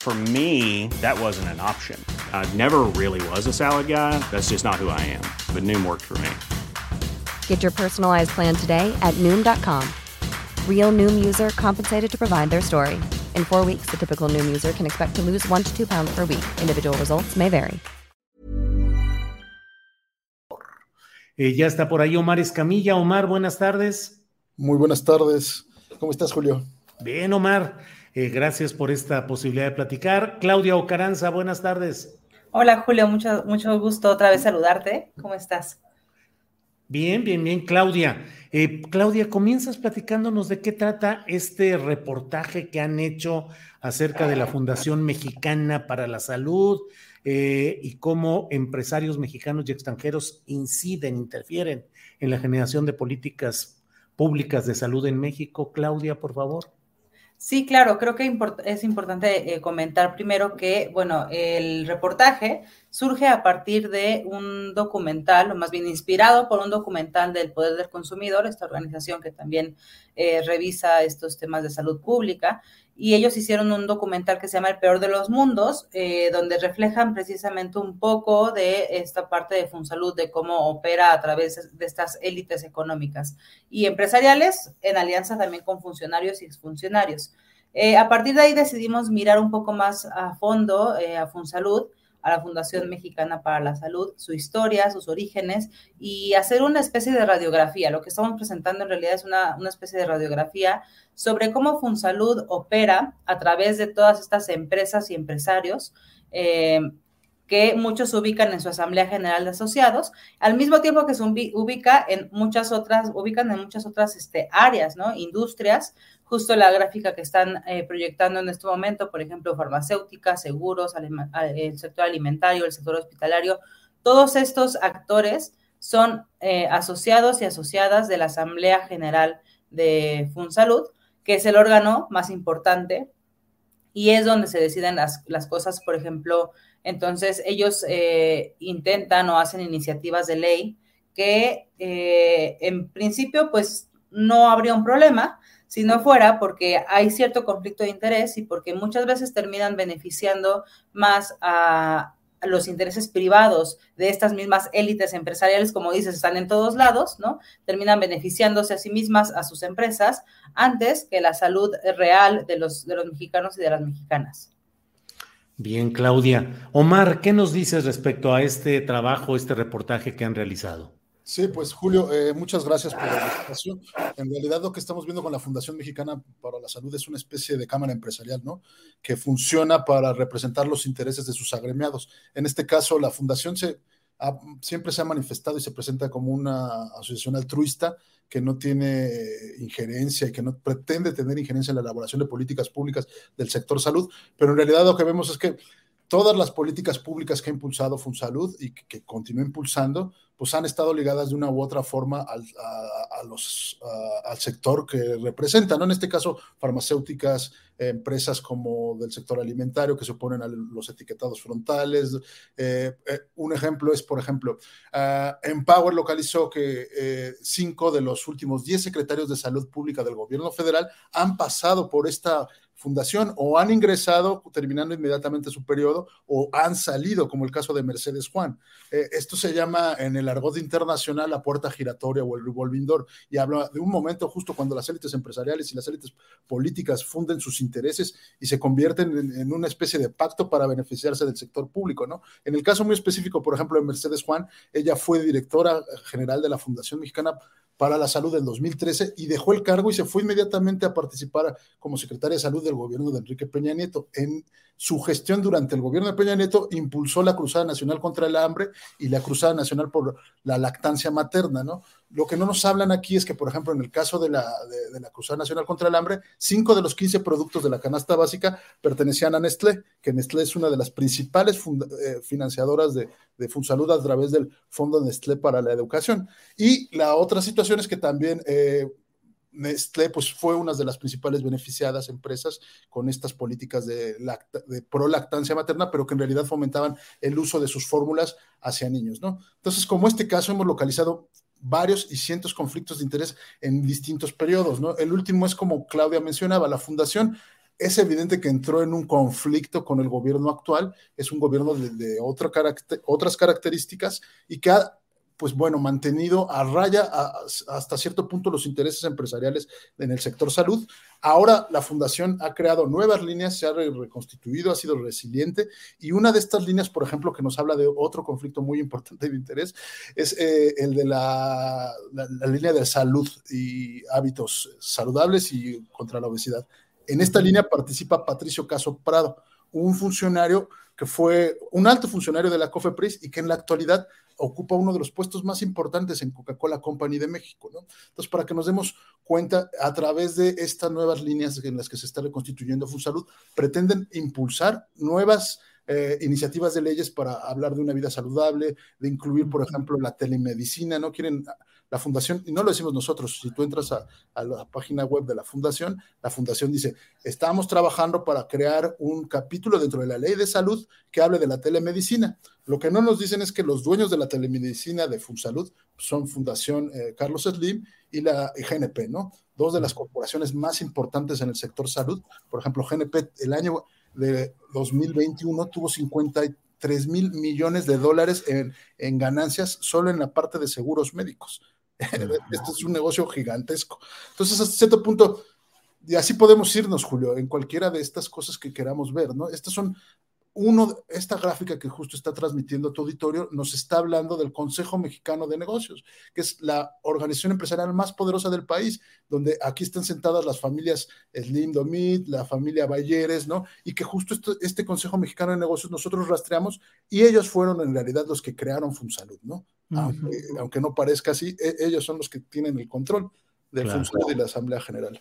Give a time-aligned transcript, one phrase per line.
[0.00, 2.02] For me, that wasn't an option.
[2.32, 4.18] I never really was a salad guy.
[4.30, 5.20] That's just not who I am.
[5.54, 6.30] But Noom worked for me.
[7.46, 9.86] Get your personalized plan today at Noom.com.
[10.66, 12.98] Real Noom user compensated to provide their story.
[13.36, 16.10] In four weeks, the typical Noom user can expect to lose one to two pounds
[16.14, 16.44] per week.
[16.62, 17.78] Individual results may vary.
[21.36, 22.96] Eh, ya está por ahí Omar Escamilla.
[22.96, 24.22] Omar, buenas tardes.
[24.56, 25.64] Muy buenas tardes.
[25.98, 26.62] ¿Cómo estás, Julio?
[27.00, 27.78] Bien, Omar.
[28.14, 30.38] Eh, gracias por esta posibilidad de platicar.
[30.40, 32.18] Claudia Ocaranza, buenas tardes.
[32.50, 33.06] Hola, Julio.
[33.06, 35.12] Mucho, mucho gusto otra vez saludarte.
[35.20, 35.80] ¿Cómo estás?
[36.88, 38.26] Bien, bien, bien, Claudia.
[38.50, 43.46] Eh, Claudia, comienzas platicándonos de qué trata este reportaje que han hecho
[43.80, 46.80] acerca de la Fundación Mexicana para la Salud
[47.24, 51.86] eh, y cómo empresarios mexicanos y extranjeros inciden, interfieren
[52.18, 53.84] en la generación de políticas
[54.16, 55.72] públicas de salud en México.
[55.72, 56.72] Claudia, por favor.
[57.42, 63.42] Sí, claro, creo que es importante eh, comentar primero que, bueno, el reportaje surge a
[63.42, 68.46] partir de un documental, o más bien inspirado por un documental del Poder del Consumidor,
[68.46, 69.74] esta organización que también
[70.16, 72.60] eh, revisa estos temas de salud pública,
[73.02, 76.58] y ellos hicieron un documental que se llama El Peor de los Mundos, eh, donde
[76.58, 81.86] reflejan precisamente un poco de esta parte de Funsalud, de cómo opera a través de
[81.86, 83.38] estas élites económicas
[83.70, 87.32] y empresariales, en alianza también con funcionarios y exfuncionarios.
[87.72, 91.86] Eh, a partir de ahí decidimos mirar un poco más a fondo eh, a Funsalud
[92.22, 97.12] a la Fundación Mexicana para la Salud, su historia, sus orígenes y hacer una especie
[97.12, 97.90] de radiografía.
[97.90, 100.82] Lo que estamos presentando en realidad es una, una especie de radiografía
[101.14, 105.94] sobre cómo Funsalud opera a través de todas estas empresas y empresarios.
[106.32, 106.80] Eh,
[107.50, 112.06] que muchos ubican en su Asamblea General de Asociados, al mismo tiempo que se ubica
[112.08, 115.16] en muchas otras, ubican en muchas otras este, áreas, ¿no?
[115.16, 115.96] Industrias,
[116.30, 120.94] justo la gráfica que están eh, proyectando en este momento, por ejemplo, farmacéutica, seguros,
[121.56, 123.58] el sector alimentario, el sector hospitalario,
[124.04, 130.84] todos estos actores son eh, asociados y asociadas de la Asamblea General de Funsalud,
[131.24, 133.10] que es el órgano más importante
[133.92, 136.52] y es donde se deciden las, las cosas, por ejemplo,
[136.84, 140.78] entonces ellos eh, intentan o hacen iniciativas de ley
[141.12, 147.84] que en principio pues no habría un problema si no fuera porque hay cierto conflicto
[147.84, 154.32] de interés y porque muchas veces terminan beneficiando más a, los intereses privados de estas
[154.32, 157.38] mismas élites empresariales, como dices, están en todos lados, ¿no?
[157.66, 162.86] Terminan beneficiándose a sí mismas, a sus empresas, antes que la salud real de los,
[162.86, 164.50] de los mexicanos y de las mexicanas.
[165.58, 166.68] Bien, Claudia.
[166.72, 170.98] Omar, ¿qué nos dices respecto a este trabajo, este reportaje que han realizado?
[171.30, 173.80] Sí, pues Julio, eh, muchas gracias por la presentación.
[174.16, 177.18] En realidad lo que estamos viendo con la Fundación Mexicana para la Salud es una
[177.18, 178.62] especie de cámara empresarial, ¿no?
[179.00, 182.08] Que funciona para representar los intereses de sus agremiados.
[182.34, 183.78] En este caso, la Fundación se,
[184.60, 187.94] siempre se ha manifestado y se presenta como una asociación altruista
[188.28, 189.08] que no tiene
[189.60, 193.80] injerencia y que no pretende tener injerencia en la elaboración de políticas públicas del sector
[193.80, 195.58] salud, pero en realidad lo que vemos es que
[196.08, 200.94] todas las políticas públicas que ha impulsado FunSalud y que continúa impulsando, pues han estado
[200.94, 202.42] ligadas de una u otra forma al,
[203.10, 203.78] a, los,
[204.24, 205.84] al sector que representan, ¿no?
[205.84, 211.42] En este caso, farmacéuticas, empresas como del sector alimentario que se oponen a los etiquetados
[211.42, 212.16] frontales.
[212.56, 214.56] Eh, eh, un ejemplo es, por ejemplo,
[214.94, 220.14] uh, Empower localizó que eh, cinco de los últimos diez secretarios de salud pública del
[220.14, 222.48] gobierno federal han pasado por esta
[222.80, 227.82] fundación o han ingresado terminando inmediatamente su periodo o han salido, como el caso de
[227.82, 228.58] Mercedes Juan.
[228.90, 233.06] Eh, esto se llama en el argot internacional la puerta giratoria o el revolving door
[233.28, 236.14] y habla de un momento justo cuando las élites empresariales y las élites
[236.46, 241.36] políticas funden sus intereses y se convierten en, una especie de pacto para beneficiarse del
[241.36, 242.22] sector público, ¿no?
[242.46, 246.48] En el caso muy específico, por ejemplo, de Mercedes Juan, ella fue directora general de
[246.48, 247.38] la Fundación Mexicana
[247.80, 251.56] para la Salud en 2013 y dejó el cargo y se fue inmediatamente a participar
[251.78, 254.08] como secretaria de Salud del gobierno de Enrique Peña Nieto.
[254.12, 254.44] En
[254.76, 258.68] su gestión durante el gobierno de Peña Nieto impulsó la Cruzada Nacional contra el Hambre
[258.98, 261.82] y la Cruzada Nacional por la lactancia materna, ¿no?
[262.12, 264.44] Lo que no nos hablan aquí es que, por ejemplo, en el caso de la,
[264.92, 268.16] de, la Cruzada Nacional contra el Hambre, cinco de los 15 productos de la canasta
[268.16, 273.08] básica pertenecían a Nestlé, que Nestlé es una de las principales eh, financiadoras de,
[273.38, 276.28] de Funsalud a través del Fondo Nestlé para la Educación.
[276.56, 278.88] Y la otra situación es que también eh,
[279.52, 284.16] Nestlé pues, fue una de las principales beneficiadas empresas con estas políticas de,
[284.66, 289.20] de prolactancia materna, pero que en realidad fomentaban el uso de sus fórmulas hacia niños,
[289.20, 289.38] ¿no?
[289.56, 291.28] Entonces, como este caso, hemos localizado
[291.60, 294.96] varios y cientos conflictos de interés en distintos periodos, ¿no?
[294.96, 297.36] El último es como Claudia mencionaba, la fundación
[297.80, 302.18] es evidente que entró en un conflicto con el gobierno actual, es un gobierno de,
[302.20, 302.50] otra
[303.06, 304.99] otras características y que ha
[305.40, 307.10] pues bueno, mantenido a raya
[307.68, 310.86] hasta cierto punto los intereses empresariales en el sector salud.
[311.22, 316.30] Ahora la fundación ha creado nuevas líneas, se ha reconstituido, ha sido resiliente y una
[316.30, 319.74] de estas líneas, por ejemplo, que nos habla de otro conflicto muy importante de interés,
[320.14, 326.26] es eh, el de la, la línea de salud y hábitos saludables y contra la
[326.26, 326.68] obesidad.
[327.06, 329.42] En esta línea participa Patricio Caso Prado,
[329.72, 330.68] un funcionario
[331.00, 334.06] que fue un alto funcionario de la COFEPRIS y que en la actualidad
[334.36, 337.86] ocupa uno de los puestos más importantes en Coca-Cola Company de México, ¿no?
[338.10, 338.94] Entonces, para que nos demos
[339.24, 343.24] cuenta, a través de estas nuevas líneas en las que se está reconstituyendo FunSalud,
[343.56, 349.48] pretenden impulsar nuevas eh, iniciativas de leyes para hablar de una vida saludable, de incluir,
[349.48, 351.12] por ejemplo, la telemedicina, ¿no?
[351.12, 351.46] Quieren
[351.90, 354.06] la fundación, y no lo decimos nosotros, si tú entras a,
[354.44, 356.94] la página web de la fundación, la fundación dice,
[357.24, 361.48] estamos trabajando para crear un capítulo dentro de la ley de salud que hable de
[361.48, 362.38] la telemedicina.
[362.64, 366.28] Lo que no nos dicen es que los dueños de la telemedicina de FunSalud son
[366.28, 369.32] Fundación eh, Carlos Slim y la GNP, ¿no?
[369.56, 372.22] Dos de las corporaciones más importantes en el sector salud.
[372.48, 373.84] Por ejemplo, GNP el año
[374.14, 380.60] de 2021 tuvo 53 mil millones de dólares en, en ganancias solo en la parte
[380.60, 381.60] de seguros médicos.
[382.50, 383.98] Esto es un negocio gigantesco.
[384.30, 385.44] Entonces, hasta cierto punto,
[386.06, 389.48] y así podemos irnos, Julio, en cualquiera de estas cosas que queramos ver, ¿no?
[389.48, 389.96] Estas son
[390.62, 395.46] uno, esta gráfica que justo está transmitiendo tu auditorio nos está hablando del Consejo Mexicano
[395.46, 396.04] de Negocios,
[396.34, 401.08] que es la organización empresarial más poderosa del país, donde aquí están sentadas las familias
[401.32, 403.64] Slim Domit, la familia Bayeres, ¿no?
[403.84, 406.78] Y que justo este Consejo Mexicano de Negocios nosotros rastreamos
[407.08, 409.66] y ellos fueron en realidad los que crearon FunSalud, ¿no?
[410.58, 413.30] aunque, no parezca así, e, ellos son los que tienen el control
[413.72, 414.02] del claro.
[414.28, 415.20] de la Asamblea General.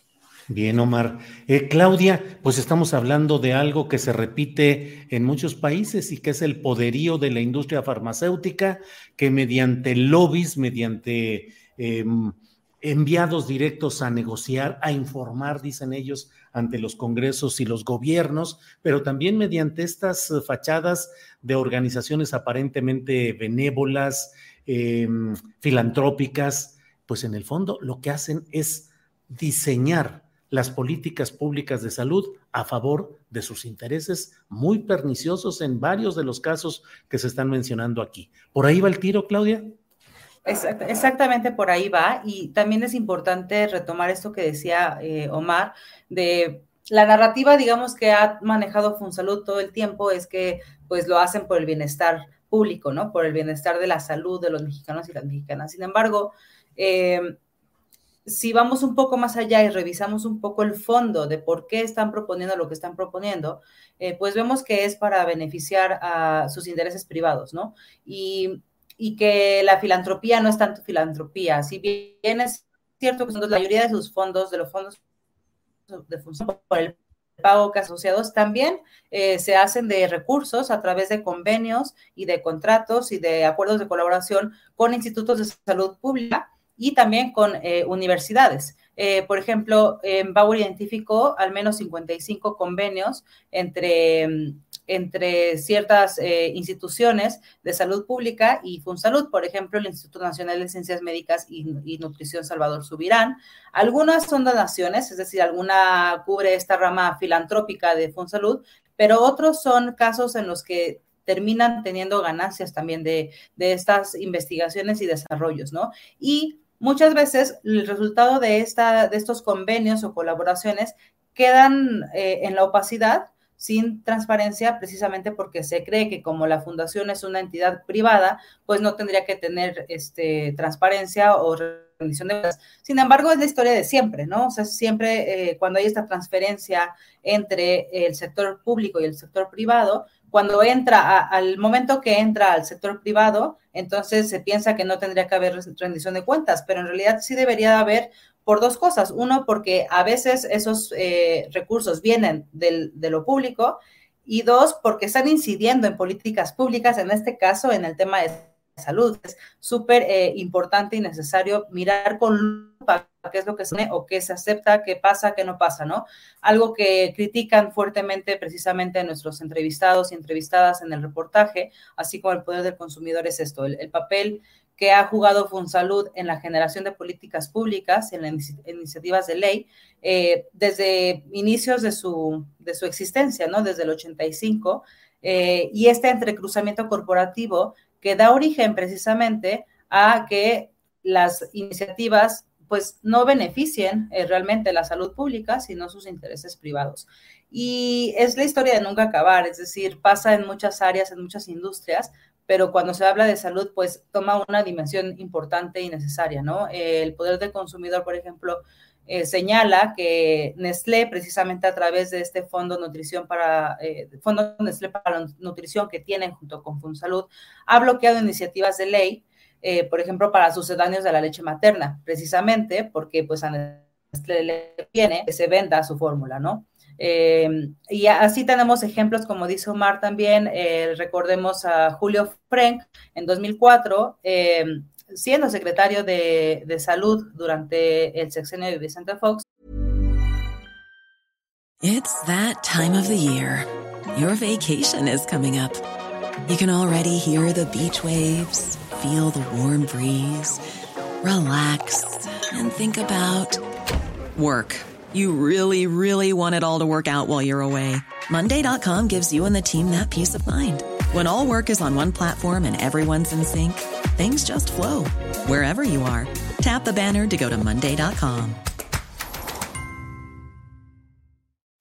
[0.51, 1.19] Bien, Omar.
[1.47, 6.31] Eh, Claudia, pues estamos hablando de algo que se repite en muchos países y que
[6.31, 8.79] es el poderío de la industria farmacéutica,
[9.15, 12.33] que mediante lobbies, mediante em,
[12.81, 19.03] enviados directos a negociar, a informar, dicen ellos, ante los congresos y los gobiernos, pero
[19.03, 21.11] también mediante estas fachadas
[21.43, 24.33] de organizaciones aparentemente benévolas,
[24.65, 28.89] em, filantrópicas, pues en el fondo lo que hacen es
[29.27, 36.15] diseñar las políticas públicas de salud a favor de sus intereses muy perniciosos en varios
[36.15, 38.31] de los casos que se están mencionando aquí.
[38.51, 39.63] ¿Por ahí va el tiro, Claudia?
[40.45, 42.21] exactamente por ahí va.
[42.25, 45.73] Y también es importante retomar esto que decía eh, Omar,
[46.09, 51.19] de la narrativa, digamos, que ha manejado Funsalud todo el tiempo es que pues lo
[51.19, 53.11] hacen por el bienestar público, ¿no?
[53.11, 55.71] Por el bienestar de la salud de los mexicanos y las mexicanas.
[55.71, 56.33] Sin embargo,
[56.75, 57.37] eh,
[58.29, 61.81] si vamos un poco más allá y revisamos un poco el fondo de por qué
[61.81, 63.61] están proponiendo lo que están proponiendo,
[63.99, 67.75] eh, pues vemos que es para beneficiar a sus intereses privados, ¿no?
[68.05, 68.63] Y,
[69.17, 72.67] que la filantropía no es tanto filantropía, si bien es
[72.99, 75.01] cierto que la mayoría de sus fondos, de los fondos
[75.87, 76.97] de función por el
[77.41, 82.41] pago que asociados también eh, se hacen de recursos a través de convenios y de
[82.41, 87.53] contratos y de acuerdos de colaboración con institutos de salud pública y también con
[87.87, 88.75] universidades.
[89.27, 89.99] por ejemplo,
[90.33, 94.55] Bauer identificó al menos 55 convenios entre
[94.89, 100.67] entre ciertas eh, instituciones de salud pública y FunSalud, por ejemplo, el Instituto Nacional de
[100.67, 103.37] Ciencias Médicas y, Nutrición Salvador Subirán.
[103.71, 109.93] Algunas son donaciones, es decir, alguna cubre esta rama filantrópica de FunSalud, pero otros son
[109.93, 115.91] casos en los que terminan teniendo ganancias también de, estas investigaciones y desarrollos, ¿no?
[116.19, 120.95] Y muchas veces el resultado de, esta, de estos convenios o colaboraciones
[121.33, 127.09] quedan eh, en la opacidad sin transparencia precisamente porque se cree que como la fundación
[127.09, 131.57] es una entidad privada, pues no tendría que tener este, transparencia o
[131.99, 132.59] rendición de cuentas.
[132.81, 134.47] Sin embargo, es la historia de siempre, ¿no?
[134.47, 139.49] O sea, siempre eh, cuando hay esta transferencia entre el sector público y el sector
[139.49, 144.99] privado, cuando entra, al momento que entra al sector privado, entonces se piensa que no
[144.99, 148.11] tendría que haber rendición de cuentas, pero en realidad sí debería haber
[148.43, 149.11] por dos cosas.
[149.11, 153.79] Uno, porque a veces esos eh, recursos vienen del, de lo público
[154.25, 158.31] y dos, porque están incidiendo en políticas públicas, en este caso en el tema de
[158.79, 159.19] salud.
[159.23, 164.05] Es súper eh, importante y necesario mirar con lupa qué es lo que se o
[164.05, 166.05] qué se acepta, qué pasa, qué no pasa, ¿no?
[166.41, 172.43] Algo que critican fuertemente precisamente nuestros entrevistados y entrevistadas en el reportaje, así como el
[172.43, 174.41] poder del consumidor, es esto, el papel
[174.79, 179.67] que ha jugado FunSalud en la generación de políticas públicas, en las iniciativas de ley,
[180.01, 183.61] eh, desde inicios de su, de su existencia, ¿no?
[183.61, 184.83] Desde el 85,
[185.21, 190.71] eh, y este entrecruzamiento corporativo que da origen precisamente a que
[191.03, 197.07] las iniciativas pues no beneficien eh, realmente la salud pública, sino sus intereses privados.
[197.49, 201.47] Y es la historia de nunca acabar, es decir, pasa en muchas áreas, en muchas
[201.47, 202.11] industrias,
[202.45, 206.67] pero cuando se habla de salud, pues toma una dimensión importante y necesaria, ¿no?
[206.71, 208.59] El poder del consumidor, por ejemplo,
[209.07, 214.89] eh, señala que Nestlé, precisamente a través de este fondo nutrición para eh, fondo Nestlé
[214.89, 217.25] para la nutrición que tienen junto con FunSalud,
[217.65, 219.25] ha bloqueado iniciativas de ley,
[219.61, 225.23] eh, por ejemplo, para sucedáneos de la leche materna, precisamente porque pues Nestlé le viene
[225.25, 226.65] que se venda su fórmula, ¿no?
[227.01, 232.83] Eh, y así tenemos ejemplos, como dice Omar también, eh, recordemos a Julio Frank
[233.15, 234.65] en 2004, eh,
[235.15, 239.43] siendo secretario de, de, Salud durante el sexenio de Vicente Fox.
[241.81, 243.65] It's that time of the year.
[244.17, 245.73] Your vacation is coming up.
[246.49, 250.59] You can already hear the beach waves, feel the warm breeze,
[251.23, 252.19] relax
[252.53, 253.57] and think about
[254.37, 254.75] work.
[255.13, 257.95] You really, really want it all to work out while you're away.
[258.29, 260.83] Monday.com gives you and the team that peace of mind.
[261.13, 263.73] When all work is on one platform and everyone's in sync,
[264.19, 265.05] things just flow
[265.47, 266.27] wherever you are.
[266.61, 268.53] Tap the banner to go to Monday.com.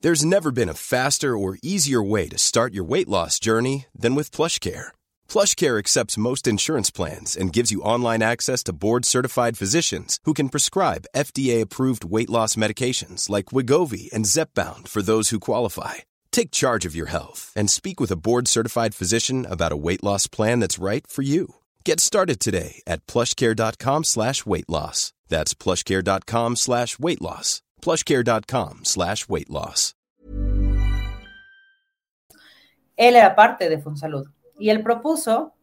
[0.00, 4.14] There's never been a faster or easier way to start your weight loss journey than
[4.14, 4.92] with PlushCare.
[5.28, 10.50] PlushCare accepts most insurance plans and gives you online access to board-certified physicians who can
[10.50, 15.95] prescribe FDA-approved weight loss medications like Wigovi and Zepbound for those who qualify.
[16.30, 20.28] Take charge of your health and speak with a board-certified physician about a weight loss
[20.28, 21.57] plan that's right for you.
[21.88, 25.14] Get started today at plushcare.com slash weight loss.
[25.30, 27.62] That's plushcare.com slash weight loss.
[27.80, 29.95] plushcare.com slash weight loss.
[32.95, 34.28] Él era parte de Fonsalud.
[34.59, 35.54] y él propuso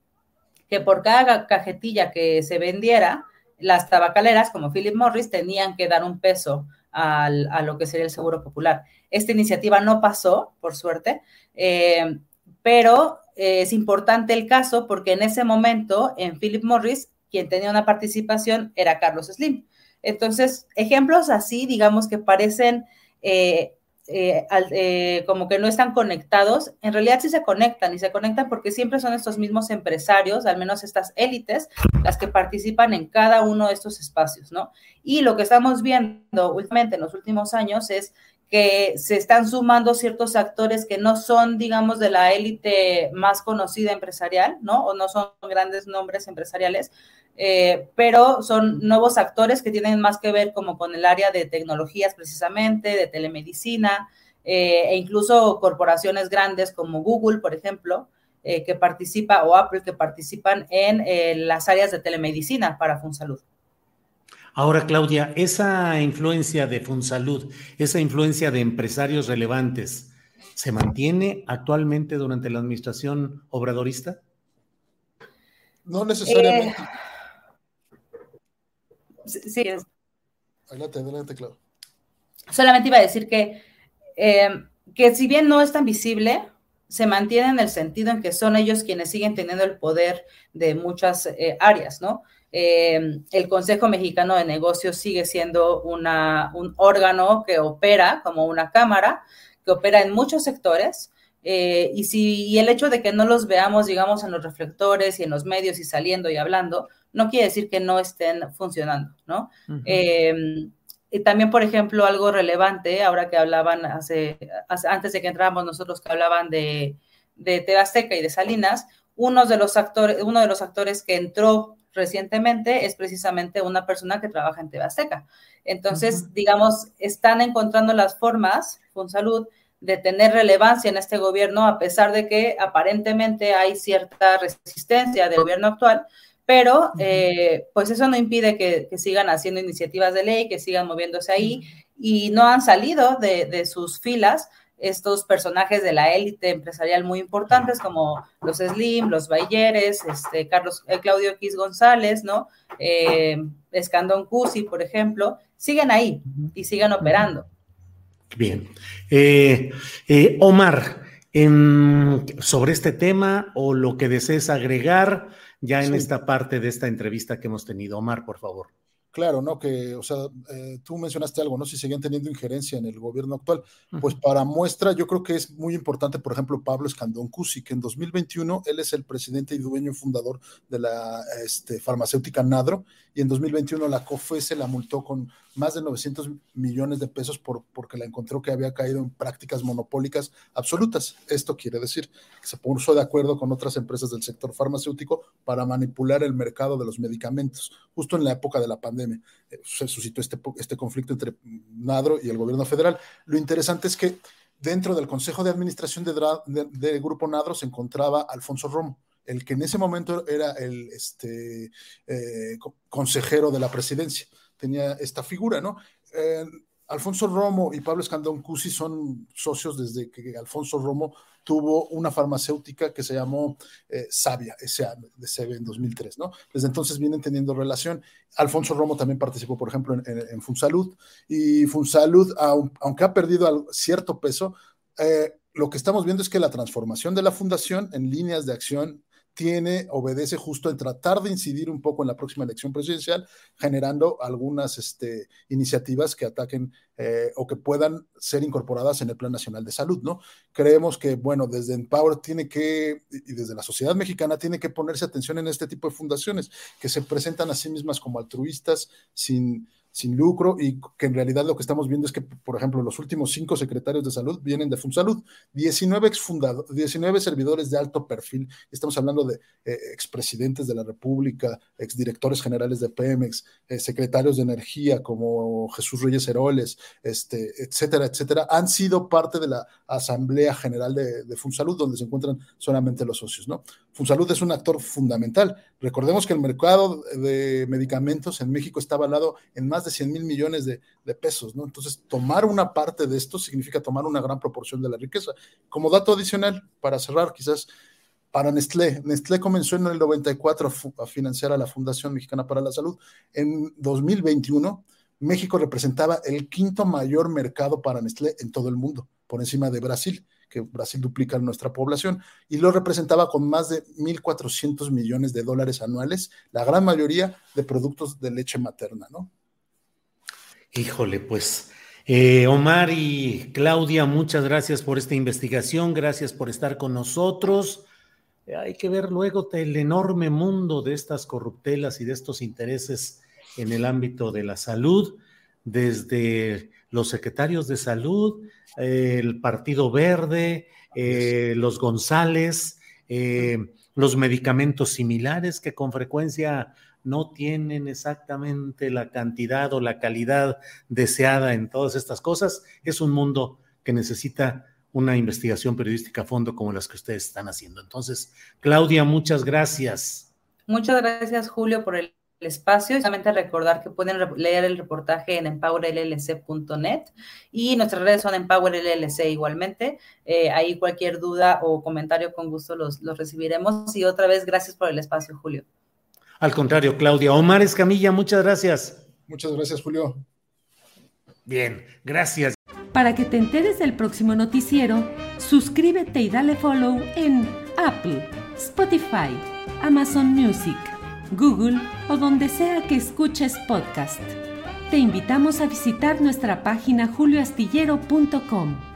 [0.67, 3.25] que por cada cajetilla que se vendiera,
[3.59, 7.29] las tabacaleras como Philip Morris tenían que dar un peso a
[7.61, 8.85] lo que sería el Seguro Popular.
[9.11, 11.21] Esta iniciativa no pasó, por suerte,
[11.53, 12.17] eh,
[12.61, 17.69] pero eh, es importante el caso porque en ese momento en Philip Morris quien tenía
[17.69, 19.65] una participación era Carlos Slim.
[20.01, 22.85] Entonces, ejemplos así, digamos que parecen
[23.21, 23.73] eh,
[24.07, 28.71] eh, como que no están conectados, en realidad sí se conectan y se conectan porque
[28.71, 31.69] siempre son estos mismos empresarios, al menos estas élites,
[32.03, 34.71] las que participan en cada uno de estos espacios, ¿no?
[35.03, 38.13] Y lo que estamos viendo últimamente en los últimos años es
[38.49, 43.91] que se están sumando ciertos actores que no son, digamos, de la élite más conocida
[43.91, 44.85] empresarial, ¿no?
[44.85, 46.91] O no son grandes nombres empresariales,
[47.37, 51.45] eh, pero son nuevos actores que tienen más que ver como con el área de
[51.45, 54.09] tecnologías precisamente, de telemedicina,
[54.43, 58.09] eh, e incluso corporaciones grandes como Google, por ejemplo,
[58.43, 63.41] eh, que participa, o Apple, que participan en las áreas de telemedicina para FunSalud.
[64.57, 70.13] Ahora, Claudia, esa influencia de FunSalud, esa influencia de empresarios relevantes,
[70.53, 74.21] ¿se mantiene actualmente durante la administración obradorista?
[75.83, 76.77] No necesariamente.
[79.25, 79.65] Sí,
[80.69, 81.57] Adelante, adelante, claro.
[82.49, 83.61] Solamente iba a decir que,
[84.15, 86.49] eh, que si bien no es tan visible,
[86.87, 90.75] se mantiene en el sentido en que son ellos quienes siguen teniendo el poder de
[90.75, 92.23] muchas eh, áreas, ¿no?
[92.57, 98.71] Eh, el Consejo Mexicano de Negocios sigue siendo una, un órgano que opera como una
[98.71, 99.23] cámara,
[99.65, 101.11] que opera en muchos sectores.
[101.43, 105.23] y si y el hecho de que no los veamos, digamos, en los reflectores y
[105.23, 109.49] en los medios y saliendo y hablando, no quiere decir que no estén funcionando, ¿no?
[111.11, 116.01] Y también, por ejemplo, algo relevante, ahora que hablaban hace, antes de que entráramos nosotros,
[116.01, 116.97] que hablaban de,
[117.35, 121.77] de Tebasteca y de Salinas, uno de los actores, uno de los actores que entró
[121.95, 125.25] recientemente es precisamente una persona que trabaja en Tebasteca.
[125.63, 129.47] Entonces, digamos, están encontrando las formas, con salud,
[129.79, 135.39] de tener relevancia en este gobierno, a pesar de que aparentemente hay cierta resistencia del
[135.39, 136.05] gobierno actual,
[136.45, 141.31] pero eh, pues eso no impide que, sigan haciendo iniciativas de ley, que sigan moviéndose
[141.31, 141.61] ahí
[141.97, 144.49] y no han salido de, sus filas
[144.87, 150.83] estos personajes de la élite empresarial muy importantes como los Slim, los Bayeres, este, Carlos,
[150.87, 152.47] eh, Claudio X González, ¿no?
[152.79, 153.37] Eh,
[153.71, 156.21] Escandón Cusi, por ejemplo, siguen ahí
[156.53, 157.45] y siguen operando.
[158.37, 158.67] Bien.
[160.39, 161.01] Omar,
[162.39, 165.29] sobre este tema o lo que desees agregar,
[165.61, 167.97] ya en esta parte de esta entrevista que hemos tenido.
[167.97, 168.67] Omar, por favor.
[169.15, 169.57] Claro, ¿no?
[169.57, 171.63] Que, o sea, eh, tú mencionaste algo, ¿no?
[171.63, 173.63] Si siguen teniendo injerencia en el gobierno actual.
[174.01, 177.73] Pues para muestra, yo creo que es muy importante, por ejemplo, Pablo Escandón Cusi, que
[177.73, 183.21] en 2021 él es el presidente y dueño fundador de la este, farmacéutica Nadro, y
[183.21, 187.63] en 2021 la COFE se la multó con más de 900 millones de pesos por,
[187.73, 191.15] porque la encontró que había caído en prácticas monopólicas absolutas.
[191.29, 192.09] Esto quiere decir
[192.41, 196.77] que se puso de acuerdo con otras empresas del sector farmacéutico para manipular el mercado
[196.77, 199.04] de los medicamentos, justo en la época de la pandemia.
[199.13, 202.97] Eh, se suscitó este, este conflicto entre Nadro y el gobierno federal.
[203.25, 204.19] Lo interesante es que
[204.59, 209.63] dentro del Consejo de Administración de, Grupo Nadro se encontraba Alfonso Romo el que en
[209.63, 211.71] ese momento era el este,
[212.05, 212.59] eh,
[212.89, 214.27] consejero de la presidencia.
[214.55, 215.77] Tenía esta figura, ¿no?
[216.13, 216.45] Eh,
[216.87, 221.13] Alfonso Romo y Pablo Escandón Cusi son socios desde que Alfonso Romo
[221.43, 224.93] tuvo una farmacéutica que se llamó eh, Sabia, S.A.
[224.93, 226.31] en 2003, ¿no?
[226.53, 228.01] Desde entonces vienen teniendo relación.
[228.37, 230.95] Alfonso Romo también participó, por ejemplo, en, en, Funsalud,
[231.27, 232.33] y Funsalud,
[232.81, 234.55] aunque ha perdido cierto peso,
[235.53, 239.03] lo que estamos viendo es que la transformación de la fundación en líneas de acción
[239.35, 244.17] tiene, obedece justo en tratar de incidir un poco en la próxima elección presidencial, generando
[244.21, 249.65] algunas este, iniciativas que ataquen eh, o que puedan ser incorporadas en el Plan Nacional
[249.65, 250.21] de Salud, ¿no?
[250.53, 255.03] Creemos que, bueno, desde Empower tiene que, y desde la sociedad mexicana tiene que ponerse
[255.03, 259.67] atención en este tipo de fundaciones que se presentan a sí mismas como altruistas, sin
[259.95, 262.99] sin lucro y que en realidad lo que estamos viendo es que, por ejemplo, los
[262.99, 268.49] últimos cinco secretarios de salud vienen de FunSalud, 19, exfundado, 19 servidores de alto perfil,
[268.69, 274.43] estamos hablando de eh, expresidentes de la República, exdirectores generales de Pemex, eh, secretarios de
[274.43, 280.93] energía como Jesús Reyes Heroles, este, etcétera, etcétera, han sido parte de la Asamblea General
[280.93, 283.63] de, de FunSalud, donde se encuentran solamente los socios, ¿no?
[283.95, 285.55] FunSalud es un actor fundamental.
[285.79, 290.23] Recordemos que el mercado de medicamentos en México está avalado en más de 100 mil
[290.23, 290.81] millones de,
[291.15, 291.63] pesos, ¿no?
[291.63, 295.31] Entonces, tomar una parte de esto significa tomar una gran proporción de la riqueza.
[295.69, 297.67] Como dato adicional, para cerrar, quizás
[298.31, 299.01] para Nestlé.
[299.05, 302.97] Nestlé comenzó en el 94 a, financiar a la Fundación Mexicana para la Salud.
[303.33, 304.83] En 2021,
[305.19, 309.79] México representaba el quinto mayor mercado para Nestlé en todo el mundo, por encima de
[309.79, 315.43] Brasil que Brasil duplica nuestra población, y lo representaba con más de 1.400 millones de
[315.43, 319.29] dólares anuales, la gran mayoría de productos de leche materna, ¿no?
[320.77, 321.71] Híjole, pues
[322.05, 327.85] eh, Omar y Claudia, muchas gracias por esta investigación, gracias por estar con nosotros.
[328.45, 333.21] hay que ver luego el enorme mundo de estas corruptelas y de estos intereses
[333.55, 335.17] en el ámbito de la salud,
[335.63, 343.59] desde los secretarios de salud, el Partido Verde, eh, los González, eh,
[343.95, 350.57] los medicamentos similares que con frecuencia no tienen exactamente la cantidad o la calidad
[350.89, 352.63] deseada en todas estas cosas.
[352.83, 357.47] Es un mundo que necesita una investigación periodística a fondo como las que ustedes están
[357.47, 357.81] haciendo.
[357.81, 360.33] Entonces, Claudia, muchas gracias.
[360.67, 362.97] Muchas gracias, Julio, por el espacio.
[362.97, 367.03] Solamente recordar que pueden leer el reportaje en empowerllc.net
[367.51, 369.99] y nuestras redes son empowerllc igualmente.
[370.25, 373.95] Eh, ahí cualquier duda o comentario con gusto los, los recibiremos.
[373.95, 375.65] Y otra vez, gracias por el espacio, Julio.
[376.39, 377.33] Al contrario, Claudia.
[377.33, 379.07] Omar Escamilla, muchas gracias.
[379.27, 380.25] Muchas gracias, Julio.
[381.45, 382.55] Bien, gracias.
[382.91, 389.29] Para que te enteres del próximo noticiero, suscríbete y dale follow en Apple, Spotify,
[389.81, 390.77] Amazon Music,
[391.31, 394.21] Google o donde sea que escuches podcast.
[394.91, 398.94] Te invitamos a visitar nuestra página julioastillero.com.